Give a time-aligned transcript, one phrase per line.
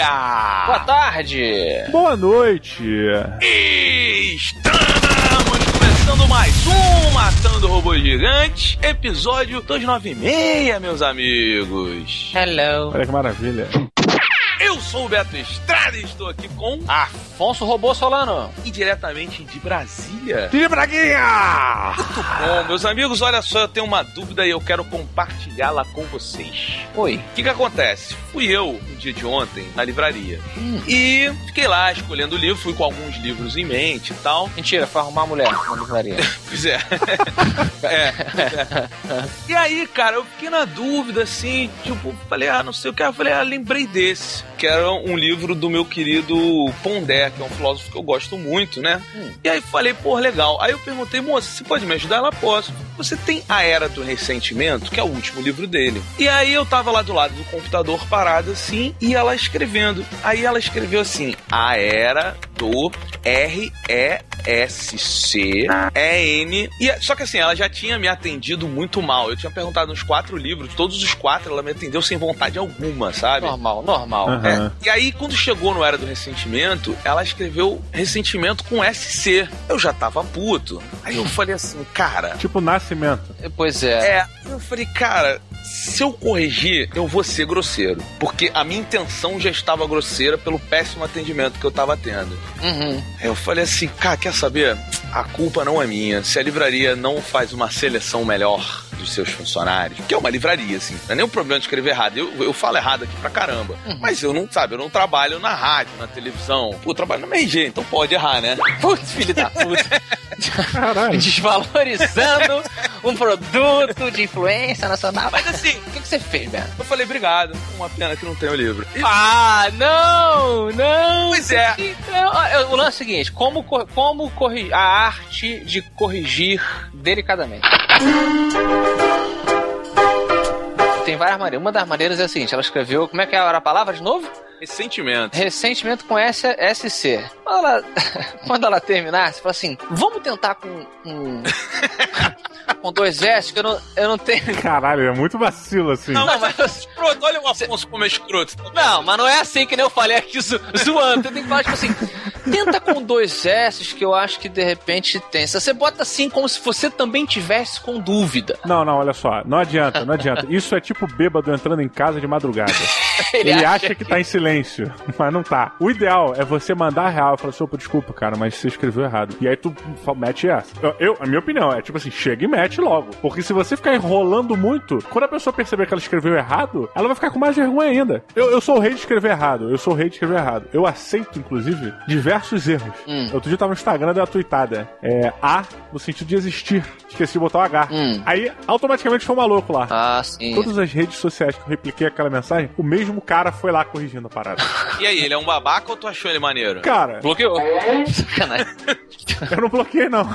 [0.00, 0.64] dia!
[0.66, 1.84] Boa tarde!
[1.90, 2.82] Boa noite!
[4.34, 12.32] Estamos começando mais um Matando Robô Gigante, episódio 296, meus amigos.
[12.34, 12.92] Hello!
[12.94, 13.68] Olha que maravilha.
[14.90, 18.52] Eu sou o Beto Estrada e estou aqui com Afonso Robô Solano.
[18.64, 20.48] e diretamente de Brasília.
[20.50, 21.94] Tira Braguinha!
[21.96, 26.02] Muito bom, meus amigos, olha só, eu tenho uma dúvida e eu quero compartilhá-la com
[26.06, 26.80] vocês.
[26.96, 27.14] Oi.
[27.18, 28.16] O que que acontece?
[28.32, 30.40] Fui eu, no dia de ontem, na livraria.
[30.88, 34.48] E fiquei lá escolhendo o livro, fui com alguns livros em mente e tal.
[34.56, 36.16] Mentira, foi arrumar a mulher na livraria.
[36.50, 36.80] Pois é.
[37.84, 39.28] é, é.
[39.48, 43.04] E aí, cara, eu fiquei na dúvida, assim, tipo, falei, ah, não sei o que.
[43.04, 44.42] Eu falei, ah, lembrei desse.
[44.58, 46.36] Que era um livro do meu querido
[46.82, 49.02] Pondé, que é um filósofo que eu gosto muito, né?
[49.14, 49.30] Hum.
[49.44, 50.60] E aí falei, pô, legal.
[50.60, 52.16] Aí eu perguntei, moça, você pode me ajudar?
[52.16, 52.72] Ela posso.
[52.96, 56.02] Você tem A Era do Ressentimento, que é o último livro dele.
[56.18, 60.04] E aí eu tava lá do lado do computador parado assim, e ela escrevendo.
[60.22, 62.92] Aí ela escreveu assim: A Era do
[63.24, 64.20] R-E-S-C-E-N.
[66.78, 69.30] E, só que assim, ela já tinha me atendido muito mal.
[69.30, 73.14] Eu tinha perguntado nos quatro livros, todos os quatro ela me atendeu sem vontade alguma,
[73.14, 73.46] sabe?
[73.46, 74.28] Normal, normal.
[74.28, 74.72] Aham.
[74.82, 79.48] É, e aí, quando chegou no Era do Ressentimento, ela escreveu ressentimento com SC.
[79.68, 80.82] Eu já tava puto.
[81.02, 82.36] Aí eu falei assim, cara.
[82.36, 83.34] Tipo nascimento.
[83.56, 84.18] Pois é.
[84.18, 88.02] É, eu falei, cara, se eu corrigir, eu vou ser grosseiro.
[88.18, 92.36] Porque a minha intenção já estava grosseira pelo péssimo atendimento que eu tava tendo.
[92.60, 93.00] Uhum.
[93.20, 94.76] Aí eu falei assim, cara, quer saber?
[95.12, 96.24] A culpa não é minha.
[96.24, 100.76] Se a livraria não faz uma seleção melhor dos seus funcionários, que é uma livraria,
[100.76, 102.18] assim, não é nem um problema de escrever errado.
[102.18, 103.76] Eu, eu falo errado aqui pra caramba.
[104.00, 106.76] Mas eu não, sabe, eu não trabalho na rádio, na televisão.
[106.82, 108.58] Pô, eu trabalho no MG, então pode errar, né?
[108.80, 110.02] Putz, filho da puta.
[110.72, 111.18] Caralho.
[111.18, 112.62] Desvalorizando
[113.04, 115.30] um produto de influência nacional.
[115.32, 116.70] Mas assim, O que, que você fez, Beto?
[116.78, 117.56] eu falei, obrigado.
[117.76, 118.86] Uma pena que não tem o livro.
[118.94, 121.28] E- Ah, não, não.
[121.30, 121.74] Pois é.
[121.78, 122.32] Então,
[122.70, 126.62] o lance é o seguinte: como, como corrigir a arte de corrigir
[126.94, 127.66] delicadamente.
[131.04, 131.60] Tem várias maneiras.
[131.60, 133.08] Uma das maneiras é a seguinte: ela escreveu.
[133.08, 134.30] Como é que era a palavra de novo?
[134.60, 135.34] Ressentimento.
[135.36, 137.24] Ressentimento com S SC.
[137.44, 137.84] Quando ela,
[138.46, 140.84] quando ela terminar, você fala assim: vamos tentar com.
[141.02, 141.42] com,
[142.82, 144.54] com dois S, que eu não, eu não tenho.
[144.60, 146.12] Caralho, é muito vacilo assim.
[146.12, 148.54] Não, Não, mas mas- escroto, olha o Afonso como é escroto.
[148.74, 151.22] Não, mas não é assim que nem eu falei aqui zo- zoando.
[151.28, 151.88] Você tem que falar, tipo assim,
[152.40, 155.46] tenta com dois S que eu acho que de repente tem.
[155.46, 158.58] Se você bota assim como se você também tivesse com dúvida.
[158.64, 159.42] Não, não, olha só.
[159.44, 160.46] Não adianta, não adianta.
[160.48, 162.72] Isso é tipo bêbado entrando em casa de madrugada.
[163.34, 165.72] Ele, acha, que tá em silêncio, mas não tá.
[165.78, 168.68] O ideal é você mandar a real e falar assim, opa, desculpa, cara, mas você
[168.68, 169.36] escreveu errado.
[169.40, 169.74] E aí tu
[170.16, 170.72] mete essa.
[170.82, 173.10] Eu, eu- a minha opinião é tipo assim, chega e mete logo.
[173.20, 177.06] Porque se você ficar enrolando muito, quando a pessoa perceber que ela escreveu errado, ela
[177.08, 178.24] vai ficar com mais vergonha ainda.
[178.34, 179.70] Eu, eu sou o rei de escrever errado.
[179.70, 180.66] Eu sou o rei de escrever errado.
[180.72, 182.92] Eu aceito, inclusive, diversos erros.
[183.06, 183.24] Hum.
[183.32, 184.88] Outro dia eu tava no Instagram, uma tweetada.
[185.02, 186.84] É A no sentido de existir.
[187.08, 187.88] Esqueci de botar o H.
[187.90, 188.22] Hum.
[188.24, 189.86] Aí, automaticamente foi um maluco lá.
[189.90, 190.54] Ah, sim.
[190.54, 194.26] Todas as redes sociais que eu repliquei aquela mensagem, o mesmo cara foi lá corrigindo
[194.26, 194.62] a parada.
[195.00, 196.82] E aí, ele é um babaca ou tu achou ele maneiro?
[196.82, 197.56] Cara, Bloqueou.
[198.06, 198.66] Sacanagem.
[199.50, 200.26] eu não bloqueei, não.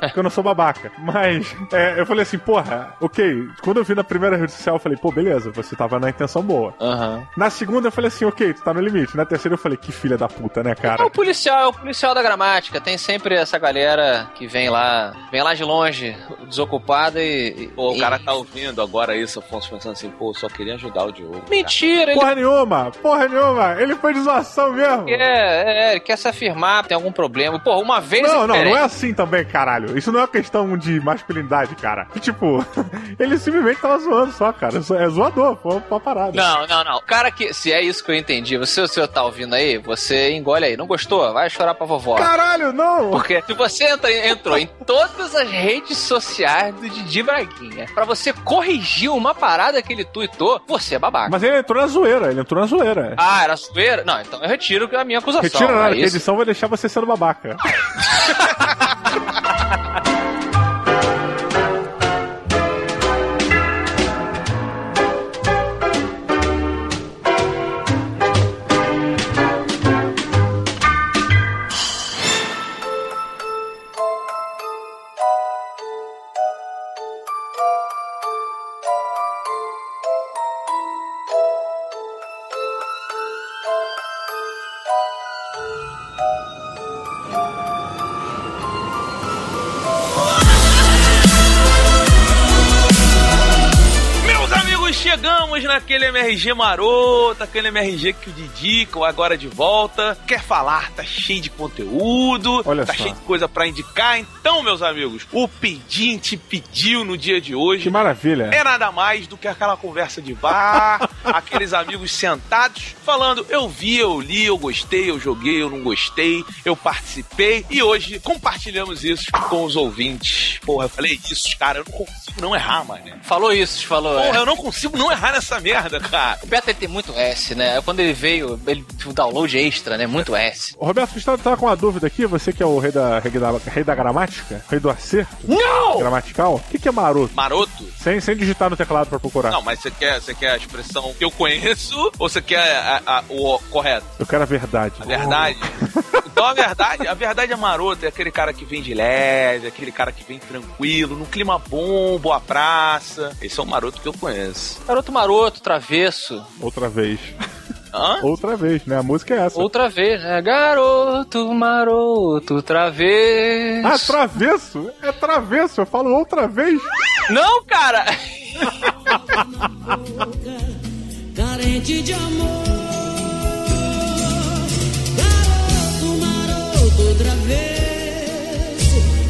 [0.00, 0.90] Porque eu não sou babaca.
[0.98, 3.46] Mas, é, eu falei assim, porra, ok.
[3.62, 6.42] Quando eu vi na primeira rede social, eu falei, pô, beleza, você tava na intenção
[6.42, 6.74] boa.
[6.80, 7.22] Aham.
[7.36, 9.16] Na segunda, eu falei assim, ok, tu tá no limite.
[9.16, 11.04] Na terceira, eu falei, que filha da puta, né, É cara?
[11.04, 12.80] o policial, é o policial da gramática.
[12.80, 16.16] Tem sempre essa galera que vem lá, vem lá de longe,
[16.46, 17.48] desocupada e.
[17.64, 20.74] e- Pô, o e- cara tá ouvindo agora isso, Afonso, pensando assim, pô, só queria
[20.74, 21.42] ajudar o Diogo.
[21.50, 23.76] Mentira, ele Porra nenhuma, porra nenhuma.
[23.80, 25.04] Ele foi de zoação mesmo.
[25.04, 27.58] quer, é, ele quer se afirmar, tem algum problema.
[27.58, 28.22] Pô, uma vez.
[28.22, 28.70] Não, não, diferente.
[28.70, 29.96] não é assim também, caralho.
[29.98, 32.06] Isso não é uma questão de masculinidade, cara.
[32.06, 32.64] Que, tipo,
[33.20, 34.78] ele simplesmente tava zoando só, cara.
[34.78, 36.32] É zoador, foi uma parada.
[36.32, 36.96] Não, não, não.
[36.96, 37.52] O cara que.
[37.52, 40.76] Se é isso que eu entendi, você, o senhor tá ouvindo aí, você engole aí.
[40.76, 41.17] Não gostou?
[41.32, 42.16] Vai chorar pra vovó.
[42.16, 43.10] Caralho, não!
[43.10, 48.32] Porque se você entra, entrou em todas as redes sociais do Didi Braguinha pra você
[48.32, 51.30] corrigir uma parada que ele tuitou, você é babaca.
[51.30, 53.14] Mas ele entrou na zoeira, ele entrou na zoeira.
[53.16, 54.04] Ah, era zoeira?
[54.04, 55.42] Não, então eu retiro a minha acusação.
[55.42, 57.56] Retira nada, é a edição vai deixar você sendo babaca.
[96.08, 101.50] MRG maroto, aquele MRG que o Didico agora de volta quer falar, tá cheio de
[101.50, 103.02] conteúdo, Olha tá só.
[103.02, 104.18] cheio de coisa para indicar.
[104.18, 107.84] Então, meus amigos, o pedinte pediu no dia de hoje.
[107.84, 108.50] Que maravilha.
[108.52, 113.96] É nada mais do que aquela conversa de bar, aqueles amigos sentados falando: eu vi,
[113.96, 119.30] eu li, eu gostei, eu joguei, eu não gostei, eu participei e hoje compartilhamos isso
[119.48, 120.58] com os ouvintes.
[120.64, 123.04] Porra, eu falei isso, cara, eu não consigo não errar, mano.
[123.22, 124.14] Falou isso, falou.
[124.14, 124.40] Porra, é.
[124.40, 126.38] eu não consigo não errar nessa merda, cara.
[126.42, 127.80] O Beto tem muito S, né?
[127.82, 130.06] Quando ele veio, ele o download extra, né?
[130.06, 130.74] Muito S.
[130.78, 133.58] Roberto, você estava com uma dúvida aqui, você que é o rei da, rei da,
[133.66, 135.36] rei da gramática, rei do acerto.
[135.44, 135.98] Não!
[135.98, 136.56] Gramatical.
[136.56, 137.34] O que, que é maroto?
[137.34, 137.87] Maroto?
[138.08, 139.50] Sem, sem digitar no teclado pra procurar.
[139.50, 143.02] Não, mas você quer, você quer a expressão que eu conheço ou você quer a,
[143.04, 144.06] a, o correto?
[144.18, 144.94] Eu quero a verdade.
[145.00, 145.58] A verdade?
[145.94, 146.18] Oh.
[146.38, 149.90] Então a verdade, a verdade é maroto, é aquele cara que vem de leve, aquele
[149.90, 153.36] cara que vem tranquilo, num clima bom, boa praça.
[153.42, 154.80] Esse é o maroto que eu conheço.
[154.86, 156.40] Garoto maroto, travesso.
[156.60, 157.18] Outra vez.
[157.92, 158.20] Hã?
[158.22, 158.98] Outra vez, né?
[158.98, 159.58] A música é essa.
[159.60, 160.40] Outra vez, né?
[160.42, 163.86] Garoto maroto, travesso.
[163.86, 164.90] Ah, travesso?
[165.02, 166.80] É travesso, eu falo outra vez.
[167.30, 168.04] Não, cara!
[171.34, 172.64] Carente de amor.
[175.16, 178.78] Garoto maroto, outra vez.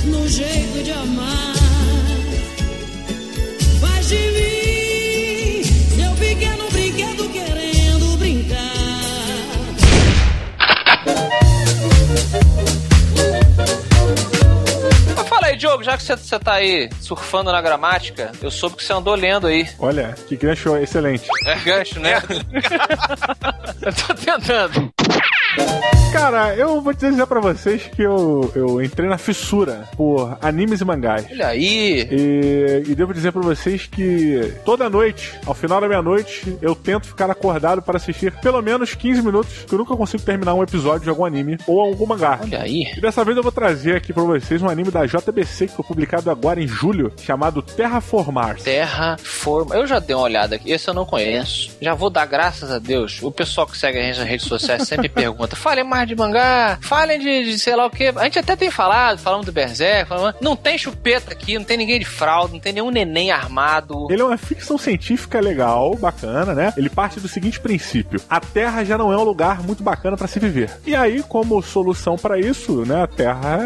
[0.05, 1.55] No jeito de amar.
[3.81, 4.48] Faz de mim.
[15.59, 19.49] Diogo, já que você tá aí surfando na gramática, eu soube que você andou lendo
[19.49, 19.69] aí.
[19.79, 21.29] Olha, que gancho excelente.
[21.45, 22.23] É gancho, né?
[23.83, 24.98] eu tô tentando.
[26.13, 30.85] Cara, eu vou dizer pra vocês que eu, eu entrei na fissura por animes e
[30.85, 31.27] mangás.
[31.31, 32.09] Olha aí!
[32.11, 37.07] E, e devo dizer pra vocês que toda noite, ao final da meia-noite, eu tento
[37.07, 41.05] ficar acordado para assistir pelo menos 15 minutos, que eu nunca consigo terminar um episódio
[41.05, 42.41] de algum anime ou algum mangá.
[42.43, 42.85] Olha aí!
[42.97, 45.85] E dessa vez eu vou trazer aqui pra vocês um anime da JBC que foi
[45.85, 48.57] publicado agora em julho, chamado Terraformar.
[48.61, 49.73] Terraform.
[49.73, 51.71] Eu já dei uma olhada aqui, esse eu não conheço.
[51.81, 53.21] Já vou dar graças a Deus.
[53.23, 56.79] O pessoal que segue a gente nas redes sociais sempre pergunta: falem mais de mangá,
[56.81, 58.09] falem de, de, sei lá o que.
[58.09, 61.77] A gente até tem falado, falamos do Berserk, falamos, não tem chupeta aqui, não tem
[61.77, 64.07] ninguém de fraude, não tem nenhum neném armado.
[64.11, 66.73] Ele é uma ficção científica legal, bacana, né?
[66.77, 70.27] Ele parte do seguinte princípio: a Terra já não é um lugar muito bacana para
[70.27, 70.71] se viver.
[70.87, 73.59] E aí, como solução para isso, né, a Terra,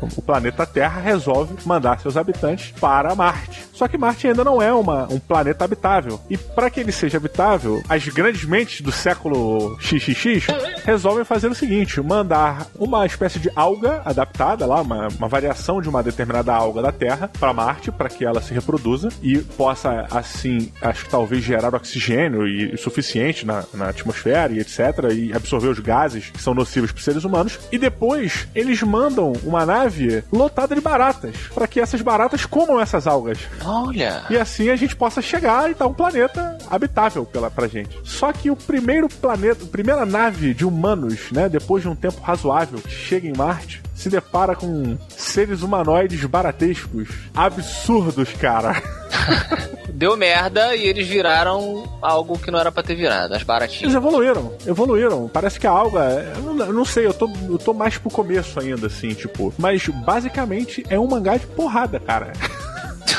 [0.00, 3.64] o planeta Terra resolve mandar seus habitantes para Marte.
[3.72, 6.20] Só que Marte ainda não é uma, um planeta habitável.
[6.28, 10.46] E para que ele seja habitável, as grandes mentes do século XXX
[10.84, 15.88] resolvem fazer o seguinte: mandar uma espécie de alga adaptada lá, uma, uma variação de
[15.88, 20.72] uma determinada alga da Terra para Marte, para que ela se reproduza e possa, assim,
[20.82, 24.80] acho que talvez gerar oxigênio e, e suficiente na, na, atmosfera e etc.
[25.14, 27.60] e absorver os gases que são nocivos para seres humanos.
[27.70, 33.06] E depois eles mandam uma nave lotada de baratas para que essas baratas comam essas
[33.06, 33.38] algas.
[33.64, 34.24] Olha!
[34.28, 37.96] E assim a gente possa chegar e dar um planeta habitável pela, pra gente.
[38.02, 42.20] Só que o primeiro planeta, a primeira nave de humanos, né, depois de um tempo
[42.20, 47.08] razoável, que chega em Marte, se depara com seres humanoides baratescos.
[47.34, 48.82] Absurdos, cara.
[49.92, 53.82] Deu merda e eles viraram algo que não era pra ter virado, as baratinhas.
[53.82, 55.28] Eles evoluíram, evoluíram.
[55.28, 56.32] Parece que a alga.
[56.36, 59.52] Eu não, eu não sei, eu tô, eu tô mais pro começo ainda, assim, tipo.
[59.58, 62.32] Mas basicamente é um mangá de porrada, cara.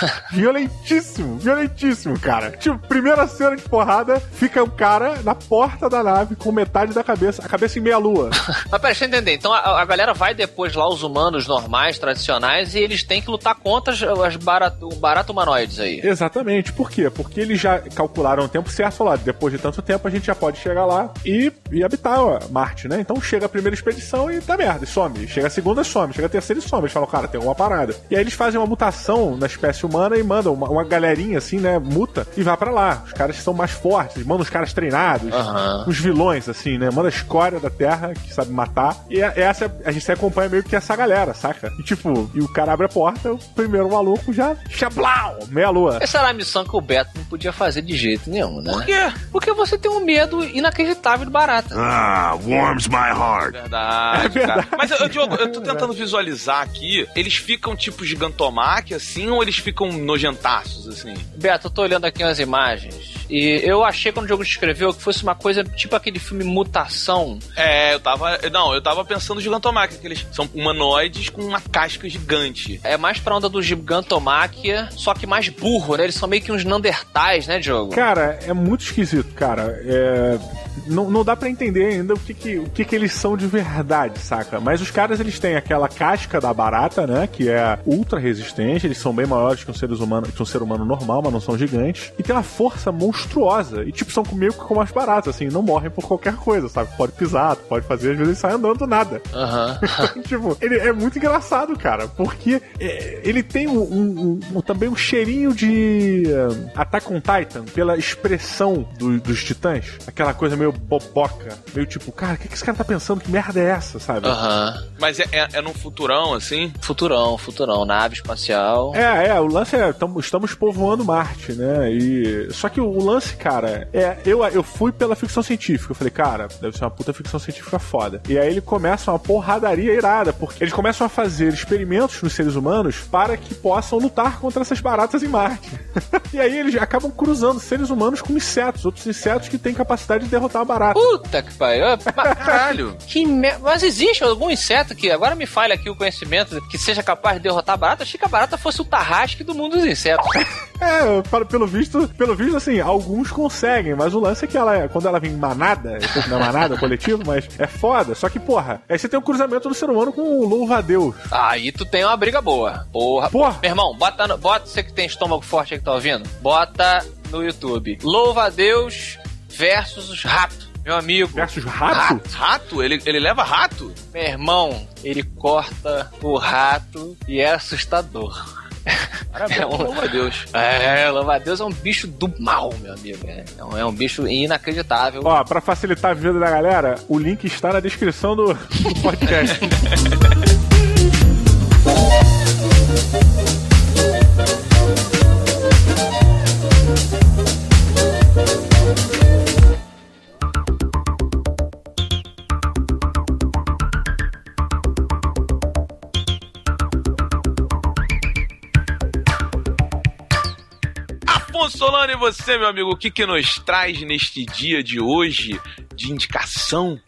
[0.31, 2.51] violentíssimo, violentíssimo, cara.
[2.51, 7.03] Tipo, primeira cena de porrada, fica o cara na porta da nave com metade da
[7.03, 8.29] cabeça, a cabeça em meia lua.
[8.69, 9.33] Mas pera, deixa eu entender.
[9.33, 13.29] Então a, a, galera vai depois lá, os humanos normais, tradicionais, e eles têm que
[13.29, 16.01] lutar contra as, as barato, barato humanoides aí.
[16.03, 16.73] Exatamente.
[16.73, 17.09] Por quê?
[17.09, 20.35] Porque eles já calcularam o tempo certo, falaram, depois de tanto tempo a gente já
[20.35, 22.99] pode chegar lá e, e habitar ó, Marte, né?
[22.99, 25.27] Então chega a primeira expedição e tá merda, e some.
[25.27, 26.13] Chega a segunda, some.
[26.13, 26.83] Chega a terceira e some.
[26.83, 27.95] Eles falam, cara, tem alguma parada.
[28.09, 31.59] E aí eles fazem uma mutação na espécie humana e mandam uma, uma galerinha assim,
[31.59, 33.03] né, muta e vai para lá.
[33.05, 35.83] Os caras são mais fortes, mandam os caras treinados, uhum.
[35.87, 36.89] os vilões, assim, né?
[36.89, 38.95] Manda a escória da Terra, que sabe matar.
[39.09, 41.71] E é, essa, a gente acompanha meio que essa galera, saca?
[41.79, 44.55] E tipo, e o cara abre a porta, o primeiro maluco já.
[44.69, 45.39] Chablau!
[45.49, 45.99] Meia lua.
[46.01, 48.71] Essa era a missão que o Beto não podia fazer de jeito nenhum, né?
[48.71, 49.13] Por quê?
[49.31, 51.75] Porque você tem um medo inacreditável de barata.
[51.75, 53.53] Ah, warms my heart.
[53.53, 54.25] Verdade.
[54.25, 54.67] É verdade.
[54.67, 54.77] Cara.
[54.77, 57.07] Mas, eu, Diogo, eu tô tentando visualizar aqui.
[57.15, 61.13] Eles ficam tipo gigantomach, assim, ou eles ficam nojentaços, assim?
[61.35, 65.01] Beto, eu tô olhando aqui umas imagens E eu achei quando o jogo descreveu que
[65.01, 67.39] fosse uma coisa tipo aquele filme Mutação.
[67.55, 68.37] É, eu tava.
[68.51, 72.81] Não, eu tava pensando no Gigantomachia, que eles são humanoides com uma casca gigante.
[72.83, 76.03] É mais pra onda do Gigantomachia, só que mais burro, né?
[76.03, 77.93] Eles são meio que uns Neandertais, né, Diogo?
[77.95, 79.81] Cara, é muito esquisito, cara.
[79.85, 80.37] É
[80.87, 83.47] não, não dá para entender ainda o que que, o que que eles são de
[83.47, 84.59] verdade, saca?
[84.59, 87.27] Mas os caras, eles têm aquela casca da barata, né?
[87.31, 90.61] Que é ultra resistente, eles são bem maiores que um, seres humano, que um ser
[90.61, 92.11] humano normal, mas não são gigantes.
[92.17, 93.20] E tem uma força monstruosa.
[93.85, 96.95] E, tipo, são meio que como as baratas, assim, não morrem por qualquer coisa, sabe?
[96.95, 99.21] Pode pisar, pode fazer, às vezes sai andando do nada.
[99.33, 100.21] Uhum.
[100.23, 104.95] tipo, ele é muito engraçado, cara, porque é, ele tem um, um, um, também um
[104.95, 109.97] cheirinho de uh, Attack on Titan, pela expressão do, dos titãs.
[110.07, 111.57] Aquela coisa meio boboca.
[111.73, 113.21] Meio tipo, cara, o que, que esse cara tá pensando?
[113.21, 114.27] Que merda é essa, sabe?
[114.27, 114.73] Aham.
[114.75, 114.87] Uhum.
[114.99, 116.71] Mas é, é, é num futurão, assim?
[116.81, 117.85] Futurão, futurão.
[117.85, 118.93] Nave espacial.
[118.95, 119.39] É, é.
[119.39, 121.91] O lance é, tamo, estamos povoando Marte, né?
[121.91, 122.47] E...
[122.51, 124.17] Só que o lance, cara, é...
[124.25, 125.91] Eu, eu fui pela ficção científica.
[125.91, 128.21] Eu falei, cara, deve ser uma puta ficção científica foda.
[128.27, 132.55] E aí ele começa uma porradaria irada, porque eles começam a fazer experimentos nos seres
[132.55, 135.69] humanos para que possam lutar contra essas baratas em Marte.
[136.33, 140.29] e aí eles acabam cruzando seres humanos com insetos, outros insetos que têm capacidade de
[140.29, 140.99] derrotar a barata.
[140.99, 141.97] Puta que pariu.
[142.35, 142.95] Caralho.
[143.07, 143.51] Que me...
[143.59, 147.43] Mas existe algum inseto que, agora me falha aqui o conhecimento, que seja capaz de
[147.43, 148.03] derrotar a barata?
[148.03, 150.27] Achei que a barata fosse o tarrasque do mundo dos insetos.
[150.79, 154.87] é, para, pelo visto, pelo visto, assim, alguns conseguem, mas o lance é que ela,
[154.87, 155.97] quando ela vem manada,
[156.29, 158.13] não é manada, coletivo, mas é foda.
[158.13, 161.15] Só que, porra, aí você tem o um cruzamento do ser humano com o louva-a-Deus.
[161.31, 162.87] Aí tu tem uma briga boa.
[162.91, 163.29] Porra.
[163.29, 163.59] Porra.
[163.61, 167.05] Meu irmão, bota, no, bota você que tem estômago forte aí que tá ouvindo, bota
[167.31, 167.97] no YouTube.
[168.03, 169.17] Louva-a-Deus
[169.49, 170.69] versus os ratos.
[170.83, 171.31] Meu amigo.
[171.33, 171.95] Versus rato?
[171.95, 172.29] rato?
[172.29, 172.83] Rato?
[172.83, 173.93] Ele, ele leva rato?
[174.13, 178.60] Meu irmão, ele corta o rato e é assustador.
[179.31, 180.45] Parabéns, é um, louva a Deus.
[180.53, 183.19] É, louva a Deus é um bicho do mal, meu amigo.
[183.27, 185.21] É, um, é um bicho inacreditável.
[185.23, 189.59] Ó, pra facilitar a vida da galera, o link está na descrição do, do podcast.
[212.01, 215.59] Solano, e você, meu amigo, o que, que nos traz neste dia de hoje
[215.95, 216.99] de indicação?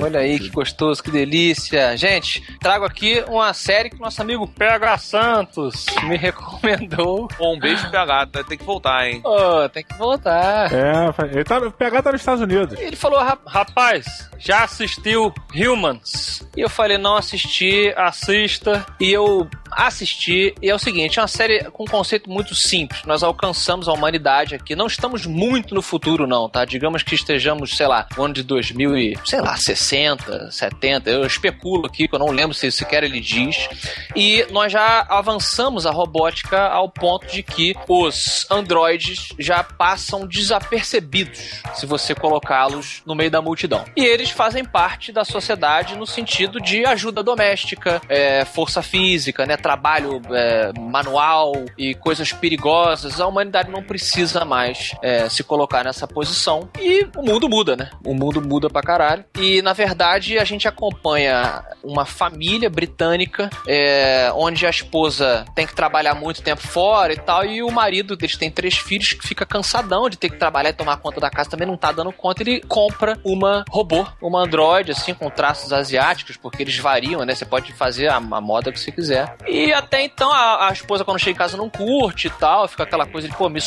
[0.00, 1.96] Olha aí que gostoso, que delícia.
[1.96, 7.28] Gente, trago aqui uma série que nosso amigo PH Santos me recomendou.
[7.40, 9.22] um beijo, PH, tem que voltar, hein?
[9.24, 10.72] Oh, tem que voltar.
[10.72, 12.78] É, ele tá, o PH tá nos Estados Unidos.
[12.80, 16.48] Ele falou, rapaz, já assistiu Humans?
[16.56, 18.84] E eu falei, não assisti, assista.
[18.98, 20.54] E eu assisti.
[20.60, 23.04] E é o seguinte, é uma série com um conceito muito simples.
[23.04, 24.74] Nós alcançamos a humanidade aqui.
[24.74, 26.64] Não estamos muito no futuro, não, tá?
[26.64, 31.10] Digamos que estejamos, sei lá, no ano de 2000 e, sei lá, 60, 70.
[31.10, 33.68] Eu especulo aqui, que eu não lembro se sequer ele diz.
[34.16, 41.62] E nós já avançamos a robótica ao ponto de que os androides já passam desapercebidos
[41.74, 43.84] se você colocá-los no meio da multidão.
[43.96, 49.56] E eles fazem parte da sociedade no sentido de ajuda doméstica, é, força física, né?
[49.56, 56.06] trabalho é, manual e coisas perigosas, a humanidade não precisa mais é, se colocar nessa
[56.06, 56.68] posição.
[56.80, 57.90] E o mundo muda, né?
[58.04, 59.24] O mundo muda pra caralho.
[59.38, 65.74] E na verdade a gente acompanha uma família britânica é, onde a esposa tem que
[65.74, 69.44] trabalhar muito tempo fora e tal, e o marido, eles têm três filhos, que fica
[69.44, 72.42] cansadão de ter que trabalhar e tomar conta da casa, também não tá dando conta.
[72.42, 77.34] Ele compra uma robô, uma androide, assim, com traços asiáticos, porque eles variam, né?
[77.34, 79.36] Você pode fazer a, a moda que você quiser.
[79.46, 82.68] E até então a, a, esposa, quando chega em casa, não curte e tal.
[82.68, 83.60] Fica aquela coisa de, pô, me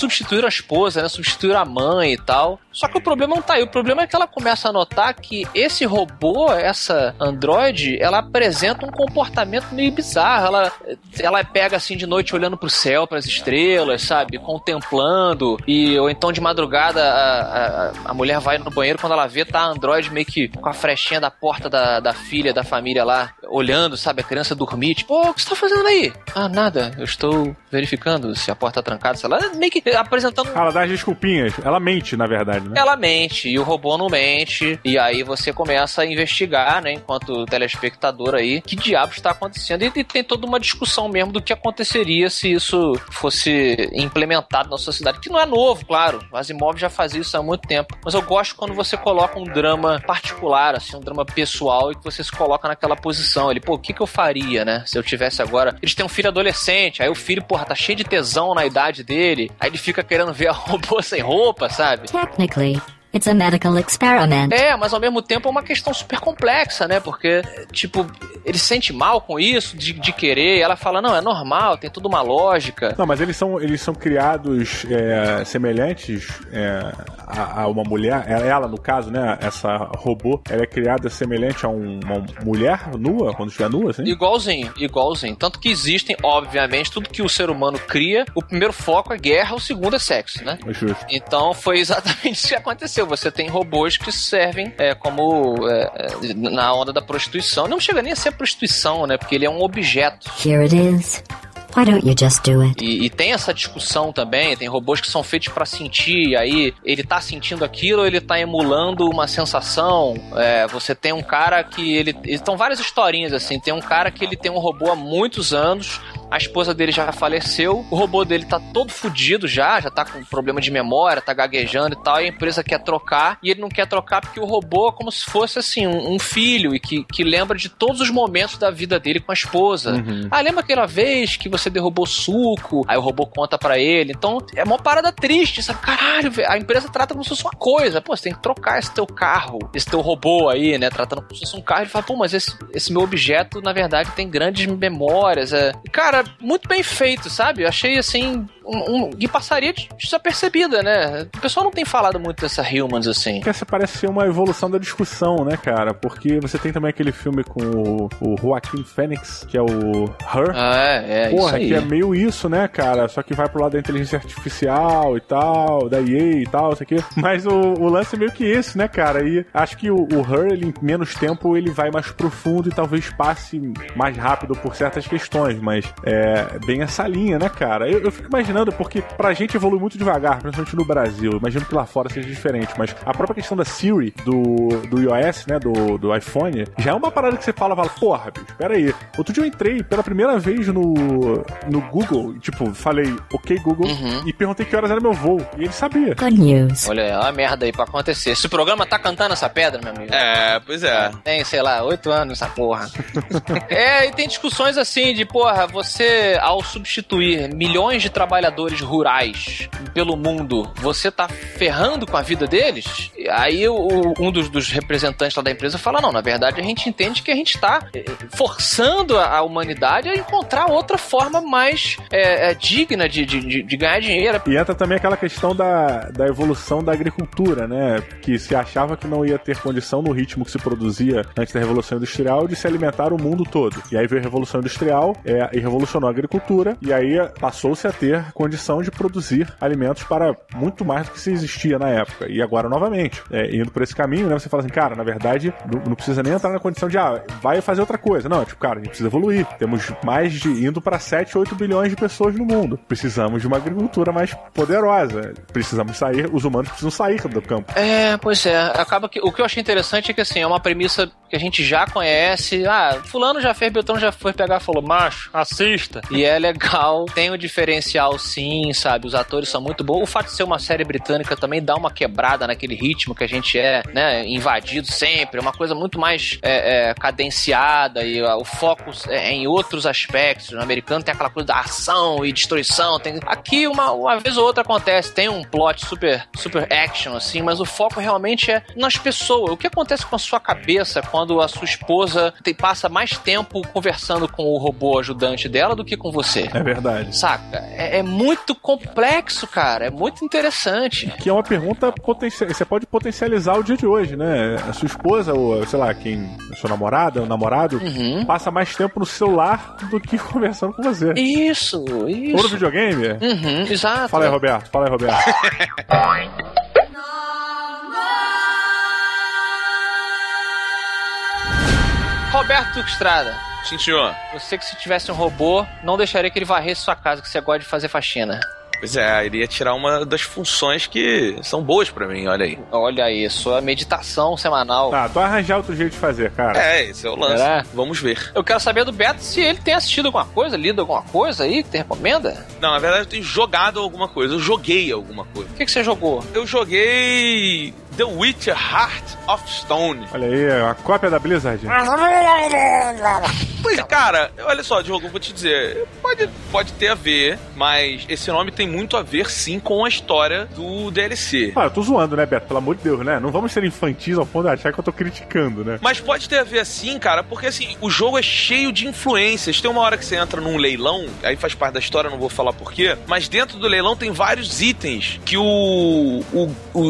[0.00, 1.08] substituir a esposa, né?
[1.08, 2.58] Substituir a mãe e tal.
[2.72, 3.62] Só que o problema não tá aí.
[3.62, 8.86] O problema é que ela começa a notar que esse robô, essa androide, ela apresenta
[8.86, 10.46] um comportamento meio bizarro.
[10.46, 10.72] Ela,
[11.18, 14.38] ela pega assim de noite olhando pro céu, para as estrelas, sabe?
[14.38, 15.56] Contemplando.
[15.66, 19.44] E, ou então de madrugada a, a, a, mulher vai no banheiro quando ela vê,
[19.44, 23.04] tá a androide meio que com a frechinha da porta da, da filha, da família
[23.04, 24.20] lá, olhando, sabe?
[24.20, 24.94] A criança dormir.
[24.94, 26.12] Tipo, o que você tá fazendo aí?
[26.34, 26.92] Ah, nada.
[26.96, 29.16] Eu estou verificando se a porta tá trancada.
[29.16, 30.50] Sei lá, meio que apresentando.
[30.54, 31.54] Ela dá as desculpinhas.
[31.64, 32.74] Ela mente, na verdade, né?
[32.76, 34.78] Ela mente, e o robô não mente.
[34.84, 39.82] E aí você começa a investigar, né, enquanto telespectador aí, que diabo está acontecendo.
[39.82, 44.78] E, e tem toda uma discussão mesmo do que aconteceria se isso fosse implementado na
[44.78, 45.20] sociedade.
[45.20, 46.20] Que não é novo, claro.
[46.32, 47.96] As imóveis já fazia isso há muito tempo.
[48.04, 52.04] Mas eu gosto quando você coloca um drama particular, assim, um drama pessoal, e que
[52.04, 53.60] você se coloca naquela posição ali.
[53.60, 54.82] Pô, o que, que eu faria, né?
[54.86, 55.76] Se eu tivesse tivesse agora.
[55.82, 59.04] Eles têm um filho adolescente, aí o filho, porra, tá cheio de tesão na idade
[59.04, 62.08] dele, aí ele fica querendo ver a robô sem roupa, sabe?
[62.08, 62.80] Technically,
[63.12, 64.52] It's a medical experiment.
[64.52, 67.00] É, mas ao mesmo tempo é uma questão super complexa, né?
[67.00, 68.06] Porque, tipo,
[68.44, 70.60] ele se sente mal com isso, de, de querer.
[70.60, 72.94] Ela fala, não, é normal, tem tudo uma lógica.
[72.96, 76.92] Não, mas eles são, eles são criados é, semelhantes é,
[77.26, 78.24] a, a, uma mulher.
[78.28, 79.38] É, ela, no caso, né?
[79.40, 84.04] Essa robô, ela é criada semelhante a um, uma mulher nua, quando estiver nua, assim?
[84.04, 85.34] Igualzinho, igualzinho.
[85.34, 89.56] Tanto que existem, obviamente, tudo que o ser humano cria, o primeiro foco é guerra,
[89.56, 90.58] o segundo é sexo, né?
[90.64, 91.04] É justo.
[91.10, 92.99] Então foi exatamente isso que aconteceu.
[93.04, 97.66] Você tem robôs que servem é, como é, é, na onda da prostituição.
[97.66, 99.16] Não chega nem a ser prostituição, né?
[99.16, 100.30] Porque ele é um objeto.
[100.44, 101.22] Here it is.
[101.76, 102.84] Why don't you just do it?
[102.84, 107.04] E, e tem essa discussão também, tem robôs que são feitos para sentir, aí ele
[107.04, 110.14] tá sentindo aquilo, ele tá emulando uma sensação.
[110.36, 112.16] É, você tem um cara que ele.
[112.24, 113.60] Estão várias historinhas assim.
[113.60, 116.00] Tem um cara que ele tem um robô há muitos anos,
[116.30, 120.24] a esposa dele já faleceu, o robô dele tá todo fudido já, já tá com
[120.24, 123.68] problema de memória, tá gaguejando e tal, e a empresa quer trocar, e ele não
[123.68, 127.04] quer trocar porque o robô é como se fosse assim, um, um filho, e que,
[127.04, 129.92] que lembra de todos os momentos da vida dele com a esposa.
[129.92, 130.28] Uhum.
[130.30, 132.84] Ah, lembra aquela vez que você derrubou suco?
[132.86, 134.12] Aí o robô conta para ele.
[134.12, 135.80] Então é uma parada triste, sabe?
[135.80, 138.00] Caralho, a empresa trata como se fosse uma coisa.
[138.00, 140.90] Pô, você tem que trocar esse teu carro, esse teu robô aí, né?
[140.90, 141.82] Tratando como se fosse um carro.
[141.82, 145.52] Ele fala, pô, mas esse, esse meu objeto, na verdade, tem grandes memórias.
[145.52, 145.72] É...
[145.92, 147.62] Cara, muito bem feito, sabe?
[147.62, 148.46] Eu achei assim.
[148.64, 151.26] Um, um, e passaria desapercebida, né?
[151.36, 153.40] O pessoal não tem falado muito dessa Humans assim.
[153.44, 155.94] Essa parece ser uma evolução da discussão, né, cara?
[155.94, 160.52] Porque você tem também aquele filme com o, o Joaquim Phoenix, que é o Her.
[160.54, 163.08] Ah, é, é Porra, que é meio isso, né, cara?
[163.08, 166.82] Só que vai pro lado da inteligência artificial e tal, da EA e tal, isso
[166.82, 166.96] aqui.
[167.16, 169.22] Mas o, o lance é meio que esse, né, cara?
[169.26, 172.72] E acho que o, o Her, ele, em menos tempo, ele vai mais profundo e
[172.72, 173.60] talvez passe
[173.94, 177.88] mais rápido por certas questões, mas é bem essa linha, né, cara?
[177.88, 181.32] Eu, eu fico imaginando, porque pra gente evolui muito devagar, principalmente no Brasil.
[181.32, 185.46] Imagino que lá fora seja diferente, mas a própria questão da Siri, do, do iOS,
[185.46, 188.74] né, do, do iPhone, já é uma parada que você fala, fala, porra, bicho, pera
[188.74, 188.94] aí.
[189.16, 190.94] Outro dia eu entrei pela primeira vez no,
[191.68, 194.22] no Google, e, tipo, falei, ok, Google, Uhum.
[194.26, 195.40] e perguntei que horas era meu voo.
[195.56, 196.14] E ele sabia.
[196.14, 196.88] Good news.
[196.88, 198.30] Olha, é uma merda aí pra acontecer.
[198.30, 200.12] Esse programa tá cantando essa pedra, meu amigo.
[200.14, 201.10] É, pois é.
[201.24, 202.88] Tem, sei lá, oito anos essa porra.
[203.68, 208.39] é, e tem discussões assim de, porra, você, ao substituir milhões de trabalhadores
[208.80, 213.10] rurais pelo mundo, você tá ferrando com a vida deles?
[213.30, 216.88] Aí o- um dos, dos representantes lá da empresa fala, não, na verdade a gente
[216.88, 221.96] entende que a gente tá eh, forçando a, a humanidade a encontrar outra forma mais
[222.10, 224.40] eh, eh, digna de, de, de- de ganhar dinheiro.
[224.46, 228.00] E entra também aquela questão da, da evolução da agricultura, né?
[228.22, 231.60] Que se achava que não ia ter condição no ritmo que se produzia antes da
[231.60, 233.82] Revolução Industrial de se alimentar o mundo todo.
[233.92, 237.92] E aí veio a Revolução Industrial é, e revolucionou a agricultura, e aí passou-se a
[237.92, 242.30] ter condição de produzir alimentos para muito mais do que se existia na época.
[242.30, 244.38] E agora, novamente, é, indo por esse caminho, né?
[244.38, 247.22] Você fala assim, cara, na verdade, não, não precisa nem entrar na condição de, ah,
[247.40, 248.28] vai fazer outra coisa.
[248.28, 249.46] Não, tipo, cara, a gente precisa evoluir.
[249.58, 252.78] Temos mais de indo para 7, 8 bilhões de pessoas no mundo.
[252.88, 255.32] Precisamos de uma agricultura mais poderosa.
[255.52, 257.72] Precisamos sair, os humanos precisam sair do campo.
[257.78, 258.58] É, pois é.
[258.58, 261.38] Acaba que o que eu achei interessante é que assim, é uma premissa que a
[261.38, 262.66] gente já conhece.
[262.66, 266.00] Ah, fulano já fez, Beltrano já foi pegar e falou, macho, assista.
[266.10, 269.06] E é legal, tem o diferencial sim, sabe?
[269.06, 270.02] Os atores são muito bons.
[270.02, 273.28] O fato de ser uma série britânica também dá uma quebrada naquele ritmo que a
[273.28, 275.38] gente é, né, invadido sempre.
[275.38, 280.50] É uma coisa muito mais é, é, cadenciada e o foco é em outros aspectos.
[280.50, 282.98] No americano tem aquela coisa da ação e destruição.
[283.00, 283.18] Tem...
[283.26, 287.60] Aqui, uma, uma vez ou outra acontece, tem um plot super, super action, assim, mas
[287.60, 289.52] o foco realmente é nas pessoas.
[289.52, 293.62] O que acontece com a sua cabeça quando a sua esposa tem- passa mais tempo
[293.68, 296.48] conversando com o robô ajudante dela do que com você?
[296.52, 297.16] É verdade.
[297.16, 297.58] Saca?
[297.72, 299.86] É, é muito complexo, cara.
[299.86, 301.06] É muito interessante.
[301.20, 302.50] Que é uma pergunta potencial.
[302.50, 304.56] Você pode potencializar o dia de hoje, né?
[304.68, 306.36] A sua esposa, ou sei lá, quem.
[306.52, 308.24] A sua namorada, o namorado, Uhum.
[308.26, 311.12] passa mais tempo no celular do que conversando com você.
[311.14, 312.48] Isso, Ou no isso.
[312.50, 313.06] videogame?
[313.20, 314.08] Uhum, exato.
[314.08, 314.68] Fala aí, Roberto.
[314.70, 315.24] Fala aí, Roberto.
[322.32, 323.49] Roberto Estrada.
[323.64, 324.14] Sim, senhor.
[324.32, 327.40] Você que se tivesse um robô, não deixaria que ele varresse sua casa, que você
[327.40, 328.40] gosta de fazer faxina.
[328.80, 332.58] Pois é, iria tirar uma das funções que são boas pra mim, olha aí.
[332.72, 334.90] Olha aí, sua meditação semanal.
[334.90, 336.58] Tá, tu vai arranjar outro jeito de fazer, cara.
[336.58, 337.36] É, esse é o lance.
[337.36, 337.64] Será?
[337.74, 338.32] Vamos ver.
[338.34, 341.62] Eu quero saber do Beto se ele tem assistido alguma coisa, lido alguma coisa aí
[341.62, 342.46] que te recomenda.
[342.58, 344.32] Não, na verdade eu tenho jogado alguma coisa.
[344.34, 345.50] Eu joguei alguma coisa.
[345.50, 346.24] O que, que você jogou?
[346.32, 350.06] Eu joguei The Witcher Heart of Stone.
[350.12, 351.66] Olha aí, a cópia da Blizzard.
[353.62, 358.30] Pois, cara, olha só, Diogo, vou te dizer, pode, pode ter a ver, mas esse
[358.30, 361.52] nome tem muito a ver, sim, com a história do DLC.
[361.54, 362.46] Ah, eu tô zoando, né, Beto?
[362.46, 363.20] Pelo amor de Deus, né?
[363.20, 365.78] Não vamos ser infantis ao ponto de achar que eu tô criticando, né?
[365.82, 369.60] Mas pode ter a ver assim, cara, porque assim, o jogo é cheio de influências.
[369.60, 372.28] Tem uma hora que você entra num leilão, aí faz parte da história, não vou
[372.28, 376.22] falar porquê, mas dentro do leilão tem vários itens que o.
[376.32, 376.80] O, o,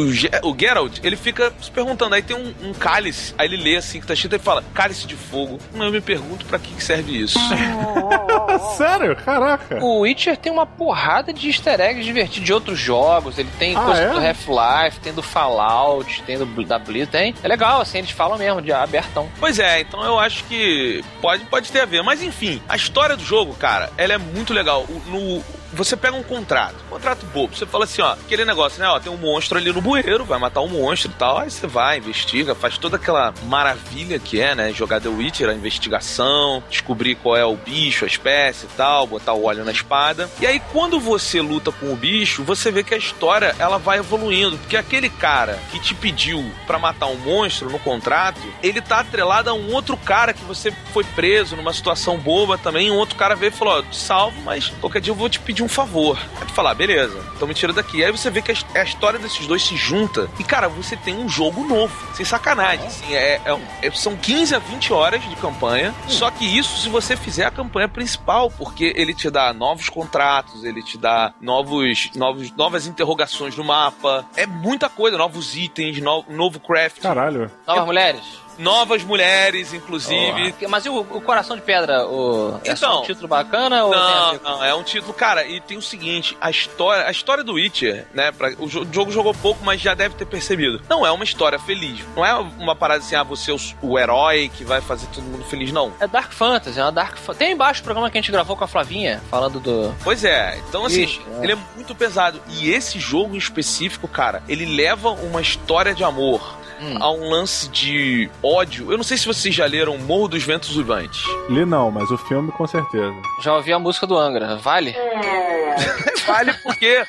[0.44, 2.14] o Geralt, ele fica se perguntando.
[2.14, 5.06] Aí tem um, um cálice, aí ele lê assim, que tá escrito e fala: Cálice
[5.06, 5.58] de fogo.
[5.74, 7.38] Eu me pergunto pra que que serve isso.
[8.76, 9.16] Sério?
[9.16, 9.78] Caraca.
[9.84, 13.38] O Witcher tem uma porrada de easter eggs divertidos de outros jogos.
[13.38, 14.08] Ele tem Ah, coisa é?
[14.10, 17.34] do Half-Life, tem do Fallout, tem do, da Blizz, tem.
[17.42, 19.28] É legal, assim, eles falam mesmo de abertão.
[19.38, 22.02] Pois é, então eu acho que pode, pode ter a ver.
[22.02, 24.84] Mas enfim, a história do jogo, cara, ela é muito legal.
[24.88, 27.56] O- No, você pega um contrato, um contrato bobo.
[27.56, 28.88] Você fala assim, ó, aquele negócio, né?
[28.88, 31.38] Ó, tem um monstro ali no bueiro, vai matar um monstro e tal.
[31.38, 34.72] Aí você vai, investiga, faz toda aquela maravilha que é, né?
[34.72, 39.32] Jogar The Witcher, a investigação, descobrir qual é o bicho, a espécie e tal, botar
[39.32, 40.28] o óleo na espada.
[40.40, 43.98] E aí, quando você luta com o bicho, você vê que a história ela vai
[43.98, 44.58] evoluindo.
[44.58, 49.50] Porque aquele cara que te pediu pra matar um monstro no contrato, ele tá atrelado
[49.50, 52.90] a um outro cara que você foi preso numa situação boba também.
[52.90, 55.38] Um outro cara veio e falou: Ó, te salvo, mas qualquer dia eu vou te
[55.38, 56.18] pedir um favor.
[56.40, 58.04] Aí tu fala: "Ah, beleza, então me tira daqui.
[58.04, 60.96] Aí você vê que a, his- a história desses dois se junta e, cara, você
[60.96, 62.86] tem um jogo novo, sem sacanagem.
[62.86, 66.80] Assim, é, é um- é- são 15 a 20 horas de campanha, só que isso
[66.82, 71.32] se você fizer a campanha principal, porque ele te dá novos contratos, ele te dá
[71.40, 74.24] novos, novos, novas interrogações no mapa.
[74.36, 77.50] É muita coisa, novos itens, no- novo craft, Caralho.
[77.66, 78.20] Novas mulheres?
[78.60, 80.54] Novas mulheres, inclusive.
[80.68, 82.06] Mas e o, o Coração de Pedra?
[82.06, 83.00] O, é Então.
[83.00, 86.36] um título bacana ou Não, com- não, é um título, cara, e tem o seguinte,
[86.40, 89.80] a história, a história do Witcher, né, pra, o, jo- o jogo jogou pouco, mas
[89.80, 90.80] já deve ter percebido.
[90.88, 92.00] Não é uma história feliz.
[92.14, 95.24] Não é uma parada assim, ah, você é o, o herói que vai fazer todo
[95.24, 95.92] mundo feliz, não.
[96.00, 98.56] É Dark Fantasy, é uma Dark Fa- Tem embaixo o programa que a gente gravou
[98.56, 99.94] com a Flavinha, falando do.
[100.04, 101.44] Pois é, então assim, Ixi, é.
[101.44, 102.40] ele é muito pesado.
[102.48, 106.96] E esse jogo em específico, cara, ele leva uma história de amor Hum.
[106.98, 108.90] a um lance de ódio.
[108.90, 111.22] Eu não sei se vocês já leram Morro dos Ventos Uivantes.
[111.48, 113.14] Li não, mas o filme com certeza.
[113.42, 114.94] Já ouvi a música do Angra, vale?
[116.26, 117.02] Vale porque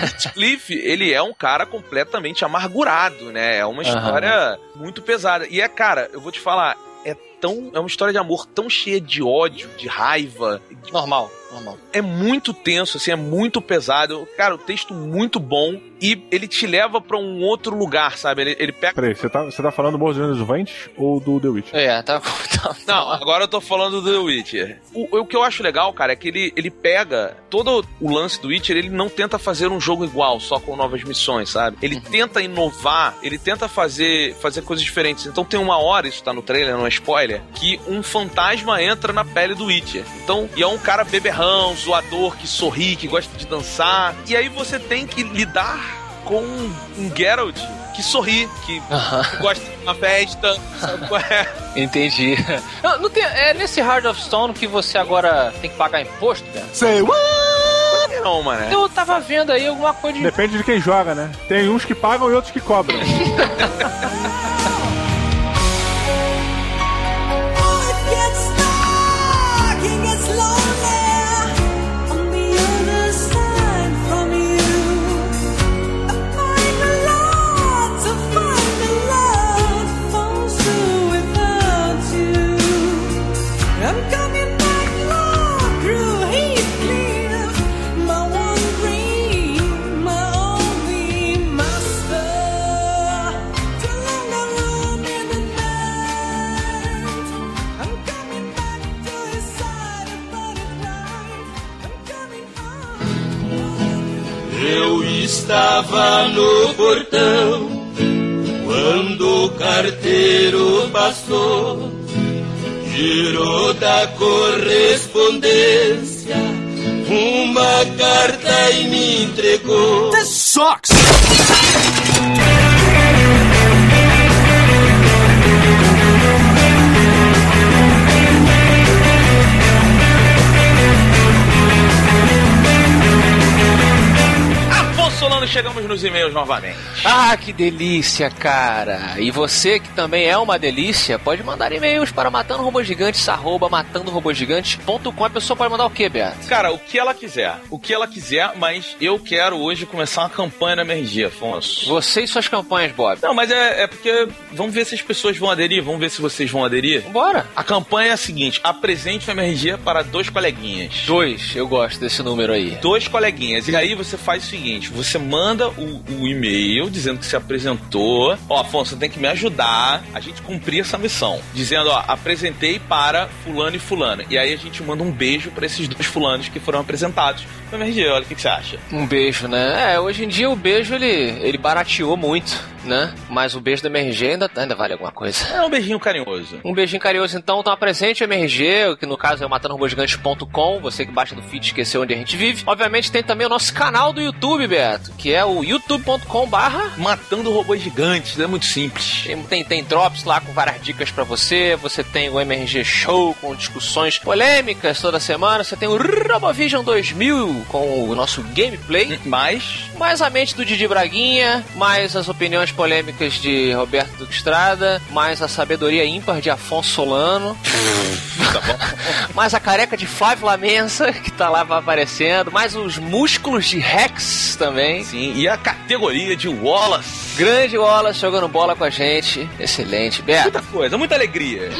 [0.00, 3.58] Heathcliff, ele é um cara completamente amargurado, né?
[3.58, 5.46] É uma história muito pesada.
[5.48, 7.70] E é, cara, eu vou te falar, é tão.
[7.74, 10.60] É uma história de amor tão cheia de ódio, de raiva.
[10.84, 11.78] de- Normal, normal.
[11.92, 14.26] É muito tenso, assim, é muito pesado.
[14.36, 18.42] Cara, o texto muito bom e ele te leva pra um outro lugar, sabe?
[18.42, 18.94] Ele, ele pega.
[18.94, 21.78] Peraí, você tá, você tá falando do Morro dos Ventos ou do The Witcher?
[21.78, 22.20] É, tá.
[22.60, 24.80] tá Não, agora eu tô falando do The Witcher.
[24.92, 28.40] O, o que eu acho legal, cara, é que ele, ele pega todo o lance
[28.40, 31.76] do Witcher, ele não tenta fazer um jogo igual, só com novas missões, sabe?
[31.80, 35.26] Ele tenta inovar, ele tenta fazer, fazer coisas diferentes.
[35.26, 39.12] Então tem uma hora, isso tá no trailer, não é spoiler, que um fantasma entra
[39.12, 40.04] na pele do Witcher.
[40.24, 41.04] Então, e é um cara
[41.42, 44.14] beberrão, zoador, que sorri, que gosta de dançar.
[44.28, 45.80] E aí você tem que lidar
[46.24, 47.58] com um Geralt
[47.94, 48.80] que sorri, que
[49.38, 50.56] gosta de uma festa,
[51.30, 51.46] é?
[51.82, 52.36] entendi.
[52.82, 56.46] Não, não tem, é nesse Heart of Stone que você agora tem que pagar imposto,
[56.54, 56.64] né?
[58.22, 58.64] Não, mano.
[58.70, 60.24] Eu tava vendo aí alguma coisa de.
[60.24, 61.30] Depende de quem joga, né?
[61.48, 62.98] Tem uns que pagam e outros que cobram.
[105.42, 107.82] estava no portão
[108.64, 111.90] quando o carteiro passou,
[112.94, 116.36] girou da correspondência
[117.08, 120.12] uma carta e me entregou.
[120.12, 120.80] Afonso Solano,
[135.52, 136.78] chegamos nos e-mails novamente.
[137.04, 139.16] Ah, que delícia, cara!
[139.18, 145.24] E você que também é uma delícia, pode mandar e-mails para matandorobogigantes, arroba matandorobogigantes.com.
[145.24, 146.48] A pessoa pode mandar o quê, Beto?
[146.48, 147.60] Cara, o que ela quiser.
[147.68, 151.86] O que ela quiser, mas eu quero hoje começar uma campanha na MRG, Afonso.
[151.86, 153.18] Você e suas campanhas, Bob.
[153.20, 156.22] Não, mas é, é porque vamos ver se as pessoas vão aderir, vamos ver se
[156.22, 157.02] vocês vão aderir.
[157.10, 157.46] Bora!
[157.54, 161.02] A campanha é a seguinte: apresente o MRG para dois coleguinhas.
[161.06, 162.78] Dois, eu gosto desse número aí.
[162.80, 163.68] Dois coleguinhas.
[163.68, 165.41] E aí você faz o seguinte: você manda
[165.76, 168.36] o, o e-mail dizendo que se apresentou.
[168.48, 171.40] Ó, Afonso, você tem que me ajudar a gente cumprir essa missão.
[171.52, 174.24] Dizendo, ó, apresentei para fulano e fulano.
[174.30, 178.08] E aí a gente manda um beijo para esses dois fulanos que foram apresentados MRG.
[178.08, 178.78] Olha, o que, que você acha?
[178.92, 179.94] Um beijo, né?
[179.94, 183.14] É, hoje em dia o beijo ele, ele barateou muito, né?
[183.28, 185.46] Mas o beijo da MRG ainda, ainda vale alguma coisa.
[185.48, 186.60] É um beijinho carinhoso.
[186.64, 187.60] Um beijinho carinhoso, então.
[187.60, 190.80] Então apresente o MRG, que no caso é o matandorobogigante.com.
[190.80, 192.64] Você que baixa do feed esqueceu onde a gente vive.
[192.66, 197.52] Obviamente tem também o nosso canal do YouTube, Beto, que é o youtube.com barra Matando
[197.52, 199.22] robôs gigantes, é muito simples.
[199.24, 201.76] Tem, tem, tem drops lá com várias dicas pra você.
[201.76, 205.62] Você tem o MRG Show com discussões polêmicas toda semana.
[205.62, 209.20] Você tem o RoboVision 2000 com o nosso gameplay.
[209.24, 215.00] Mas, Mais a mente do Didi Braguinha, mais as opiniões polêmicas de Roberto Duque Estrada,
[215.10, 217.56] mais a sabedoria ímpar de Afonso Solano,
[218.52, 218.78] tá bom?
[219.34, 224.56] mais a careca de Flávio Lamensa, que tá lá aparecendo, mais os músculos de Rex
[224.58, 225.04] também.
[225.04, 227.36] Sim, e a categoria de Wallace.
[227.36, 229.48] Grande Wallace jogando bola com a gente.
[229.58, 230.22] Excelente.
[230.22, 231.70] Beto, Muita coisa, muita alegria.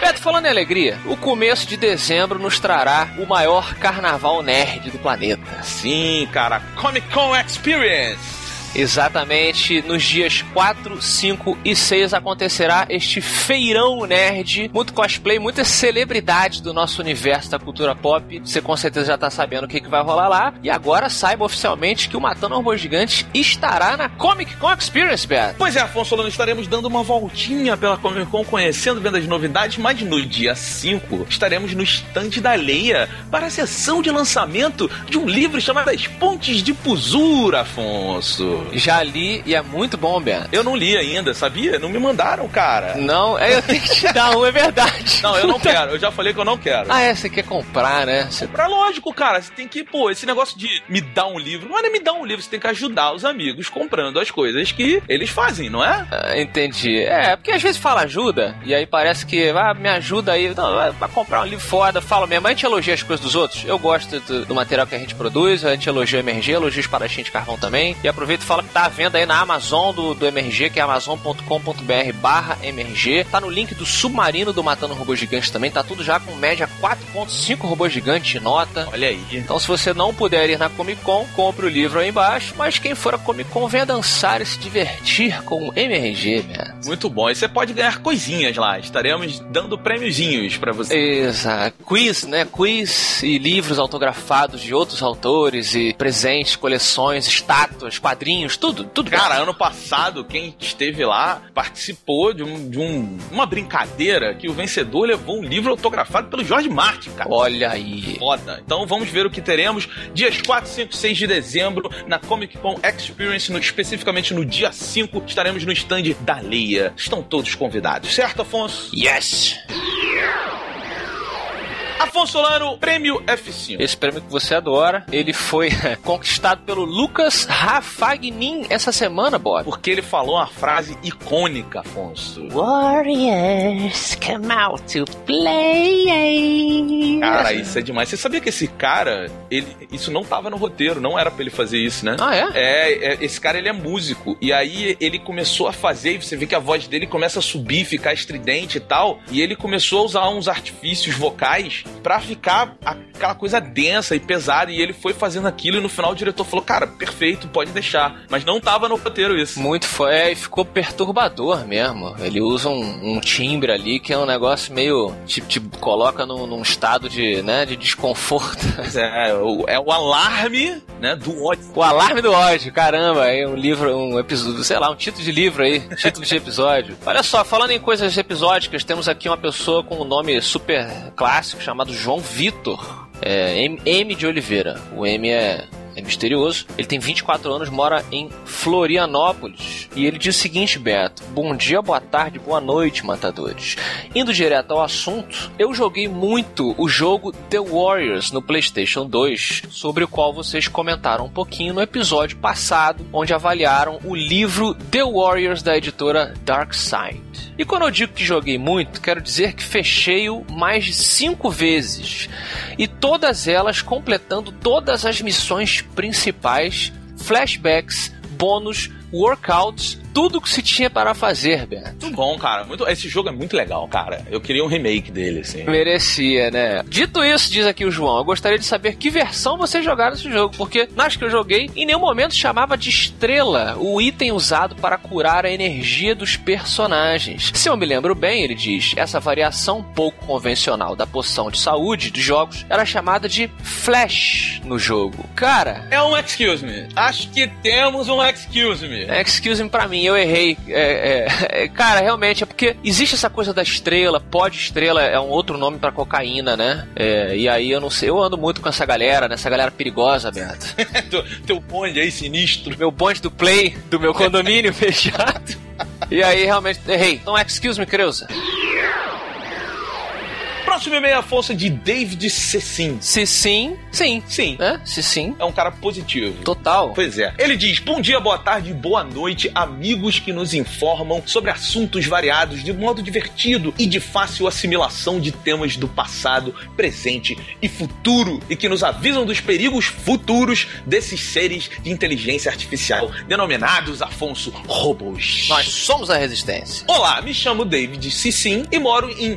[0.00, 4.98] Beto, falando em alegria, o começo de dezembro nos trará o maior carnaval nerd do
[4.98, 5.62] planeta.
[5.62, 8.37] Sim, cara, Comic Con Experience.
[8.78, 16.62] Exatamente, nos dias 4, 5 e 6 acontecerá este feirão nerd, muito cosplay, muita celebridade
[16.62, 18.40] do nosso universo da cultura pop.
[18.44, 20.54] Você com certeza já tá sabendo o que, que vai rolar lá.
[20.62, 25.56] E agora saiba oficialmente que o Matando Robô Gigante estará na Comic Con Experience, Beto.
[25.58, 29.76] Pois é, Afonso Solano, estaremos dando uma voltinha pela Comic Con, conhecendo, vendo as novidades,
[29.78, 35.18] mas no dia 5 estaremos no stand da Leia para a sessão de lançamento de
[35.18, 38.67] um livro chamado As Pontes de Pusura, Afonso.
[38.72, 40.48] Já li e é muito bom, Beto.
[40.52, 41.78] Eu não li ainda, sabia?
[41.78, 42.94] Não me mandaram, cara.
[42.96, 45.22] Não, é, eu tenho que te dar um, é verdade.
[45.22, 45.92] Não, eu não quero.
[45.92, 46.90] Eu já falei que eu não quero.
[46.90, 48.28] Ah, é, você quer comprar, né?
[48.30, 51.68] Você Pra lógico, cara, você tem que, pô, esse negócio de me dar um livro,
[51.68, 54.30] não é nem me dar um livro, você tem que ajudar os amigos comprando as
[54.30, 56.06] coisas que eles fazem, não é?
[56.10, 56.98] Ah, entendi.
[57.02, 60.74] É, porque às vezes fala ajuda, e aí parece que, ah, me ajuda aí, não,
[60.74, 63.64] vai, comprar um livro foda, fala mesmo, a gente elogia as coisas dos outros.
[63.64, 66.80] Eu gosto do, do material que a gente produz, a gente elogia o MRG, elogia
[66.80, 69.38] os Parachim de Carvão também, e aproveita e fala que tá à venda aí na
[69.38, 74.64] Amazon do, do MRG, que é amazon.com.br barra MRG, tá no link do Submarino do
[74.64, 78.88] Matando Robô Gigante também, tá tudo já com média 4.5 robôs gigantes de nota.
[78.90, 79.22] Olha aí.
[79.32, 82.54] Então, se você não puder ir na Comic Con, compre o livro aí embaixo.
[82.56, 86.74] Mas quem for a Comic Con, venha dançar e se divertir com o MRG, né?
[86.86, 87.28] Muito bom.
[87.28, 88.78] E você pode ganhar coisinhas lá.
[88.78, 90.96] Estaremos dando prêmiozinhos pra você.
[90.96, 91.84] Exato.
[91.84, 92.46] Quiz, né?
[92.50, 99.10] Quiz e livros autografados de outros autores e presentes, coleções, estátuas, quadrinhos, tudo, tudo.
[99.10, 104.52] Cara, ano passado, quem esteve lá participou de, um, de um- uma brincadeira que o
[104.52, 107.28] vencedor levou um livro autografado pelo Jorge Martin, cara.
[107.32, 108.16] Olha aí.
[108.18, 108.60] Foda.
[108.64, 112.76] Então vamos ver o que teremos dias 4, 5, 6 de dezembro na Comic Con
[112.82, 116.92] Experience, no- especificamente no dia 5, estaremos no stand da Leia.
[116.96, 118.90] Estão todos convidados, certo, Afonso?
[118.94, 119.56] Yes!
[121.98, 123.80] Afonso Solano, prêmio F5.
[123.80, 125.70] Esse prêmio que você adora, ele foi
[126.04, 129.64] conquistado pelo Lucas Rafagnin essa semana, Bob.
[129.64, 132.48] Porque ele falou uma frase icônica, Afonso.
[132.50, 137.18] Warriors come out to play.
[137.20, 138.08] Cara, isso é demais.
[138.08, 141.50] Você sabia que esse cara, ele, isso não tava no roteiro, não era pra ele
[141.50, 142.16] fazer isso, né?
[142.20, 142.48] Ah, é?
[142.54, 144.36] É, é, esse cara ele é músico.
[144.40, 147.42] E aí ele começou a fazer, e você vê que a voz dele começa a
[147.42, 149.20] subir, ficar estridente e tal.
[149.30, 154.70] E ele começou a usar uns artifícios vocais pra ficar aquela coisa densa e pesada.
[154.70, 158.22] E ele foi fazendo aquilo e no final o diretor falou: Cara, perfeito, pode deixar.
[158.28, 159.60] Mas não tava no roteiro isso.
[159.60, 162.14] Muito foi, é, e ficou perturbador mesmo.
[162.18, 165.14] Ele usa um, um timbre ali que é um negócio meio.
[165.26, 168.58] Te, te coloca num, num estado de, né, de desconforto.
[168.76, 171.64] Mas É, o- é o alarme, né, do ódio.
[171.74, 175.30] O Alarme do Ódio, caramba, é um livro, um episódio, sei lá, um título de
[175.32, 176.96] livro aí, título de episódio.
[177.06, 181.62] Olha só, falando em coisas episódicas, temos aqui uma pessoa com um nome super clássico
[181.62, 183.08] chamado João Vitor.
[183.20, 184.80] É, M, M de Oliveira.
[184.96, 185.64] O M é,
[185.98, 186.66] é misterioso.
[186.78, 189.88] Ele tem 24 anos, mora em Florianópolis.
[189.94, 193.76] E ele diz o seguinte, Beto: Bom dia, boa tarde, boa noite, matadores.
[194.14, 200.04] Indo direto ao assunto, eu joguei muito o jogo The Warriors no PlayStation 2, sobre
[200.04, 205.62] o qual vocês comentaram um pouquinho no episódio passado, onde avaliaram o livro The Warriors
[205.62, 207.27] da editora Dark Side.
[207.56, 212.28] E quando eu digo que joguei muito, quero dizer que fechei-o mais de cinco vezes.
[212.78, 220.88] E todas elas completando todas as missões principais, flashbacks, bônus, workouts, tudo que se tinha
[220.90, 222.06] para fazer, Beto.
[222.06, 222.64] Muito bom, cara.
[222.64, 224.24] Muito, esse jogo é muito legal, cara.
[224.30, 225.64] Eu queria um remake dele, assim.
[225.64, 226.82] Merecia, né?
[226.88, 230.30] Dito isso, diz aqui o João, eu gostaria de saber que versão você jogaram nesse
[230.30, 234.74] jogo, porque nas que eu joguei, em nenhum momento chamava de estrela o item usado
[234.76, 237.50] para curar a energia dos personagens.
[237.54, 242.10] Se eu me lembro bem, ele diz, essa variação pouco convencional da poção de saúde
[242.10, 245.24] dos jogos era chamada de Flash no jogo.
[245.34, 246.88] Cara, É um excuse me.
[246.94, 249.02] Acho que temos um excuse me.
[249.20, 250.56] Excuse me pra mim, eu errei.
[250.68, 255.18] É, é, é, cara, realmente é porque existe essa coisa da estrela, pode estrela é
[255.18, 256.86] um outro nome pra cocaína, né?
[256.96, 259.34] É, e aí eu não sei, eu ando muito com essa galera, né?
[259.34, 260.66] Essa galera perigosa, Beto.
[261.10, 262.76] teu, teu bonde aí sinistro.
[262.78, 265.56] Meu bonde do play, do meu condomínio fechado.
[266.10, 267.14] E aí realmente errei.
[267.14, 268.26] Então, excuse me, Creuza.
[270.78, 272.98] Próximo e-mail, Afonso, é de David Cecim.
[273.00, 274.56] Se sim, sim.
[274.84, 276.44] Se sim, É um cara positivo.
[276.44, 276.92] total.
[276.94, 277.34] Pois é.
[277.36, 282.62] Ele diz: Bom dia, boa tarde, boa noite, amigos que nos informam sobre assuntos variados
[282.62, 288.54] de modo divertido e de fácil assimilação de temas do passado, presente e futuro e
[288.54, 295.46] que nos avisam dos perigos futuros desses seres de inteligência artificial denominados, Afonso, robôs.
[295.48, 296.84] Nós somos a resistência.
[296.86, 299.34] Olá, me chamo David Cicim e moro em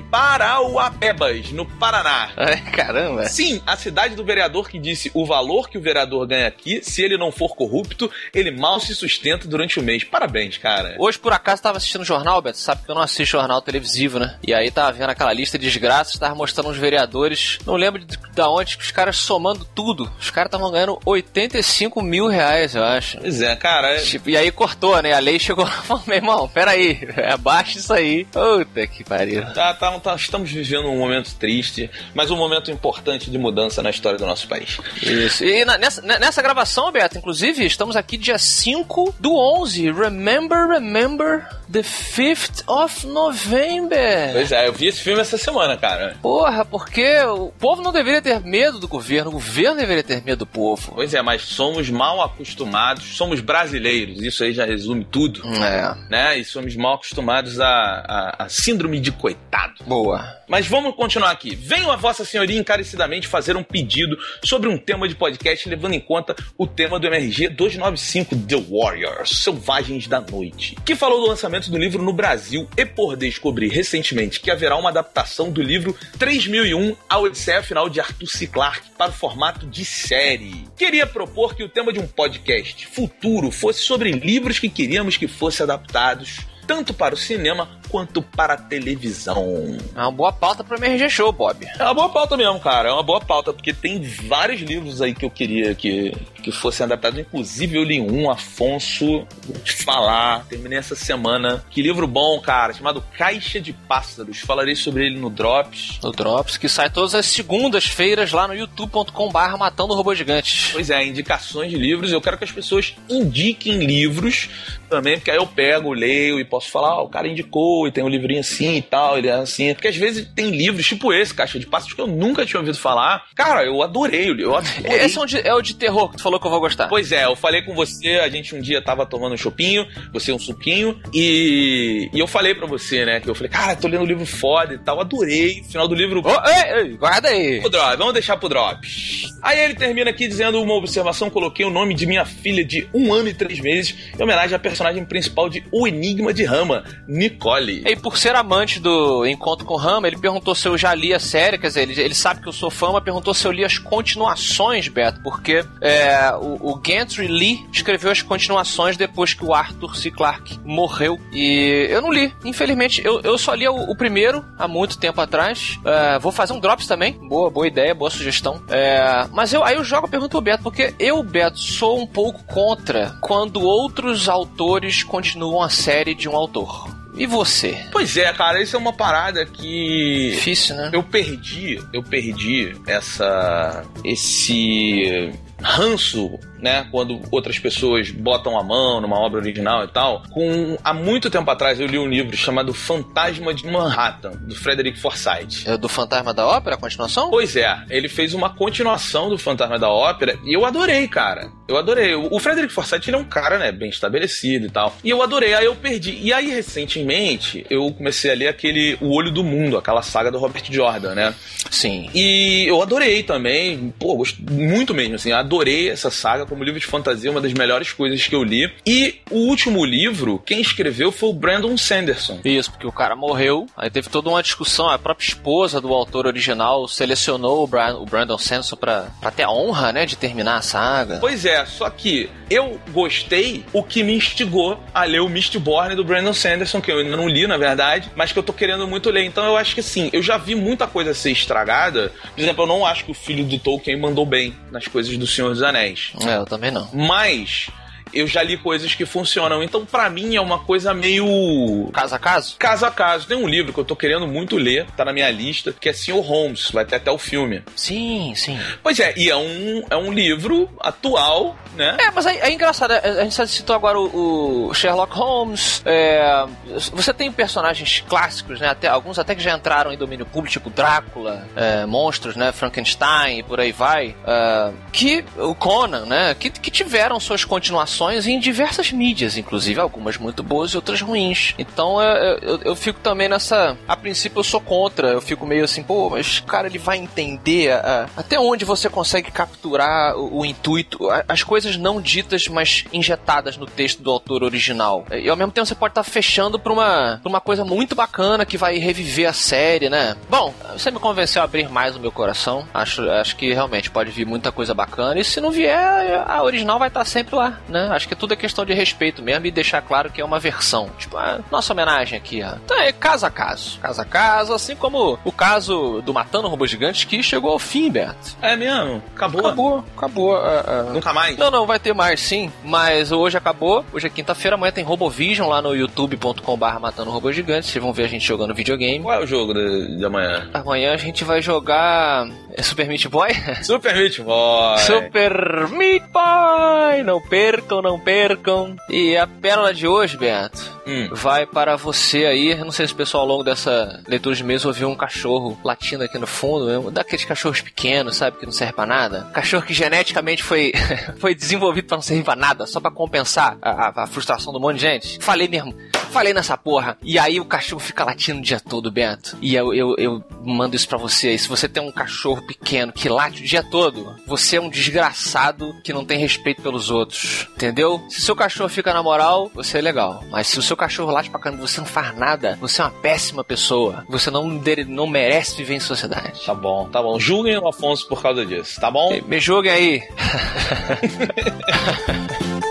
[1.53, 2.29] No Paraná.
[2.37, 3.25] Ai, caramba.
[3.27, 7.01] Sim, a cidade do vereador que disse o valor que o vereador ganha aqui, se
[7.01, 10.03] ele não for corrupto, ele mal se sustenta durante o mês.
[10.03, 10.95] Parabéns, cara.
[10.99, 12.57] Hoje, por acaso, tava assistindo jornal, Beto.
[12.57, 14.37] Sabe que eu não assisto jornal televisivo, né?
[14.45, 17.59] E aí tava vendo aquela lista de desgraças, tava mostrando uns vereadores.
[17.65, 20.11] Não lembro de, da onde que os caras somando tudo.
[20.19, 23.17] Os caras estavam ganhando 85 mil reais, eu acho.
[23.19, 23.95] Pois é, cara.
[23.95, 25.13] é- Tipo, e aí cortou, né?
[25.13, 26.99] A lei chegou lá e falou: meu irmão, peraí,
[27.31, 28.25] abaixa isso aí.
[28.25, 29.41] Puta que pariu.
[29.53, 33.89] Tá, tá, tá, estamos vivendo um momento triste, mas um momento importante de mudança na
[33.89, 34.77] história do nosso país.
[35.01, 35.43] Isso.
[35.43, 39.91] E na- nessa, ne- nessa gravação, Beto, inclusive, estamos aqui dia 5 do 11.
[39.91, 44.33] Remember, remember the 5th of November.
[44.33, 46.17] Pois é, eu vi esse filme essa semana, cara.
[46.21, 50.39] Porra, porque o povo não deveria ter medo do governo, o governo deveria ter medo
[50.39, 50.91] do povo.
[50.95, 55.41] Pois é, mas somos mal acostumados, somos brasileiros, isso aí já resume tudo.
[55.47, 55.95] É.
[56.09, 56.37] Né?
[56.39, 59.83] E somos mal acostumados a, a, a síndrome de coitado.
[59.85, 60.41] Boa.
[60.47, 61.55] Mas vamos continuar aqui.
[61.55, 65.99] Venho a Vossa Senhoria encarecidamente fazer um pedido sobre um tema de podcast, levando em
[65.99, 71.60] conta o tema do MRG 295 The Warriors, Selvagens da Noite, que falou do lançamento
[71.69, 76.95] do livro no Brasil e por descobrir recentemente que haverá uma adaptação do livro 3001
[77.09, 78.47] A Odisseia Final de Arthur C.
[78.47, 80.65] Clarke para o formato de série.
[80.77, 85.27] Queria propor que o tema de um podcast futuro fosse sobre livros que queríamos que
[85.27, 89.77] fossem adaptados tanto para o cinema quanto para a televisão.
[89.93, 91.67] É uma boa pauta pro MRG Show, Bob.
[91.77, 92.89] É uma boa pauta mesmo, cara.
[92.89, 96.85] É uma boa pauta, porque tem vários livros aí que eu queria que, que fossem
[96.85, 97.19] adaptados.
[97.19, 100.45] Inclusive, eu li um, Afonso, vou te falar.
[100.47, 101.63] Terminei essa semana.
[101.69, 104.39] Que livro bom, cara, chamado Caixa de Pássaros.
[104.39, 105.99] Falarei sobre ele no Drops.
[106.01, 110.69] No Drops, que sai todas as segundas-feiras lá no youtube.com/barra Matando Robôs Gigantes.
[110.71, 112.11] Pois é, indicações de livros.
[112.11, 114.49] Eu quero que as pessoas indiquem livros
[114.89, 118.03] também, porque aí eu pego, leio e posso falar, ah, o cara indicou e tem
[118.03, 119.73] um livrinho assim e tal, ele é assim.
[119.73, 122.77] Porque às vezes tem livros tipo esse, Caixa de Pássaros, que eu nunca tinha ouvido
[122.77, 123.25] falar.
[123.35, 124.51] Cara, eu adorei o livro.
[124.51, 125.05] Eu adorei.
[125.05, 126.87] Esse é o, de, é o de terror que tu falou que eu vou gostar.
[126.87, 130.31] Pois é, eu falei com você, a gente um dia tava tomando um chopinho, você
[130.31, 134.03] um suquinho, e, e eu falei pra você, né, que eu falei, cara, tô lendo
[134.03, 136.21] um livro foda e tal, adorei, final do livro...
[136.25, 137.59] Ô, ei, ei, guarda aí.
[137.61, 139.23] Pro drop, vamos deixar pro drops.
[139.41, 143.13] Aí ele termina aqui dizendo uma observação, coloquei o nome de minha filha de um
[143.13, 147.70] ano e três meses, em homenagem à personagem principal de O Enigma de Rama, Nicole.
[147.85, 151.19] E por ser amante do Encontro com Rama, ele perguntou se eu já li a
[151.19, 153.63] série, quer dizer, ele, ele sabe que eu sou fã, mas perguntou se eu li
[153.63, 159.53] as continuações, Beto, porque é, o, o Gantry Lee escreveu as continuações depois que o
[159.53, 160.11] Arthur C.
[160.11, 161.19] Clarke morreu.
[161.31, 163.01] E eu não li, infelizmente.
[163.03, 165.79] Eu, eu só li o, o primeiro há muito tempo atrás.
[165.85, 167.13] É, vou fazer um Drops também.
[167.13, 168.61] Boa, boa ideia, boa sugestão.
[168.69, 172.07] É, mas eu, aí eu jogo a pergunta pro Beto, porque eu, Beto, sou um
[172.07, 177.00] pouco contra quando outros autores continuam a série de um autor.
[177.15, 177.77] E você?
[177.91, 180.31] Pois é, cara, isso é uma parada que...
[180.31, 180.89] Difícil, né?
[180.93, 185.31] Eu perdi, eu perdi essa esse
[185.61, 186.87] ranço né?
[186.91, 190.23] Quando outras pessoas botam a mão numa obra original e tal.
[190.31, 194.99] Com há muito tempo atrás eu li um livro chamado Fantasma de Manhattan, do Frederick
[194.99, 195.65] Forsyth.
[195.65, 197.29] É do Fantasma da Ópera, a continuação?
[197.29, 201.49] Pois é, ele fez uma continuação do Fantasma da Ópera e eu adorei, cara.
[201.67, 202.13] Eu adorei.
[202.15, 204.95] O Frederick Forsyth ele é um cara, né, bem estabelecido e tal.
[205.03, 206.17] E eu adorei, aí eu perdi.
[206.21, 210.37] E aí, recentemente, eu comecei a ler aquele O Olho do Mundo, aquela saga do
[210.37, 211.33] Robert Jordan, né?
[211.69, 212.09] Sim.
[212.13, 217.31] E eu adorei também, pô, muito mesmo, assim, adorei essa saga como livro de fantasia,
[217.31, 218.69] uma das melhores coisas que eu li.
[218.85, 222.41] E o último livro, quem escreveu foi o Brandon Sanderson.
[222.43, 226.27] Isso, porque o cara morreu, aí teve toda uma discussão, a própria esposa do autor
[226.27, 230.57] original selecionou o, Bra o Brandon Sanderson pra, pra ter a honra, né, de terminar
[230.57, 231.19] a saga.
[231.21, 236.03] Pois é, só que eu gostei o que me instigou a ler o Mistborn do
[236.03, 239.09] Brandon Sanderson, que eu ainda não li, na verdade, mas que eu tô querendo muito
[239.09, 239.23] ler.
[239.23, 242.11] Então eu acho que assim, eu já vi muita coisa ser estragada.
[242.35, 245.25] Por exemplo, eu não acho que o filho do Tolkien mandou bem nas coisas do
[245.25, 246.11] Senhor dos Anéis.
[246.27, 246.87] É, eu também não.
[246.93, 247.69] Mas
[248.13, 249.63] eu já li coisas que funcionam.
[249.63, 251.89] Então, pra mim, é uma coisa meio.
[251.93, 252.55] Caso a caso?
[252.57, 253.27] Caso a caso.
[253.27, 255.93] Tem um livro que eu tô querendo muito ler, tá na minha lista, que é
[255.93, 256.19] Sr.
[256.19, 257.63] Holmes, vai ter até o filme.
[257.75, 258.59] Sim, sim.
[258.83, 261.97] Pois é, e é um, é um livro atual, né?
[261.99, 266.45] É, mas é, é engraçado, a gente citou agora o, o Sherlock Holmes, é,
[266.91, 270.69] você tem personagens clássicos, né, até, alguns até que já entraram em domínio público, tipo
[270.69, 276.49] Drácula, é, monstros, né, Frankenstein e por aí vai, é, que, o Conan, né, que,
[276.49, 281.53] que tiveram suas continuações em diversas mídias, inclusive algumas muito boas e outras ruins.
[281.57, 285.63] Então é, eu, eu fico também nessa, a princípio eu sou contra, eu fico meio
[285.65, 290.45] assim, pô, mas cara, ele vai entender a- até onde você consegue capturar o, o
[290.45, 295.05] intuito, a- as coisas não ditas, mas injetadas no texto do autor original.
[295.11, 298.45] E ao mesmo tempo você pode estar fechando pra uma, pra uma coisa muito bacana
[298.45, 300.15] que vai reviver a série, né?
[300.29, 302.65] Bom, você me convenceu a abrir mais o meu coração.
[302.73, 305.19] Acho, acho que realmente pode vir muita coisa bacana.
[305.19, 307.89] E se não vier, a original vai estar sempre lá, né?
[307.93, 310.89] Acho que tudo é questão de respeito mesmo e deixar claro que é uma versão.
[310.97, 312.55] Tipo, a nossa homenagem aqui, ó.
[312.63, 313.79] Então é caso a caso.
[313.79, 317.91] Caso a caso, assim como o caso do Matando Robôs Gigantes que chegou ao fim,
[317.91, 318.35] Beto.
[318.41, 319.01] É mesmo?
[319.15, 319.41] Acabou?
[319.41, 320.35] Acabou, acabou.
[320.35, 320.93] ah, ah.
[320.93, 321.37] Nunca mais?
[321.37, 323.85] Não, não, vai ter mais sim, mas hoje acabou.
[323.93, 327.69] Hoje é quinta-feira, amanhã tem Robovision lá no youtube.com.br Matando Robôs Gigantes.
[327.69, 329.03] Vocês vão ver a gente jogando videogame.
[329.03, 330.49] Qual é o jogo de, de amanhã?
[330.53, 332.27] Amanhã a gente vai jogar.
[332.53, 333.29] É Super Meat Boy?
[333.63, 334.77] Super Meat Boy.
[334.79, 337.03] Super Meat Boy!
[337.03, 338.75] Não percam, não percam.
[338.89, 341.09] E a pérola de hoje, Beto, Hum.
[341.11, 342.51] vai para você aí.
[342.51, 345.57] Eu não sei se o pessoal ao longo dessa leitura de mês ouviu um cachorro
[345.63, 346.91] latindo aqui no fundo, né?
[346.91, 349.27] daqueles cachorros pequenos, sabe, que não serve pra nada.
[349.33, 350.71] Cachorro que geneticamente foi,
[351.19, 354.59] foi desenvolvido pra não servir pra nada, só pra compensar a, a- a frustração do
[354.59, 355.19] monte de gente.
[355.21, 355.73] Falei mesmo.
[356.11, 356.97] Falei nessa porra.
[357.01, 359.37] E aí o cachorro fica latindo o dia todo, Bento.
[359.41, 361.39] E eu, eu, eu mando isso pra você aí.
[361.39, 365.73] Se você tem um cachorro pequeno que late o dia todo, você é um desgraçado
[365.83, 367.47] que não tem respeito pelos outros.
[367.55, 368.03] Entendeu?
[368.09, 370.23] Se seu cachorro fica na moral, você é legal.
[370.29, 372.85] Mas se o seu cachorro late pra caramba e você não faz nada, você é
[372.85, 374.05] uma péssima pessoa.
[374.09, 376.45] Você não, não merece viver em sociedade.
[376.45, 377.17] Tá bom, tá bom.
[377.17, 379.17] Julguem o Afonso por causa disso, tá bom?
[379.25, 380.03] Me julguem aí.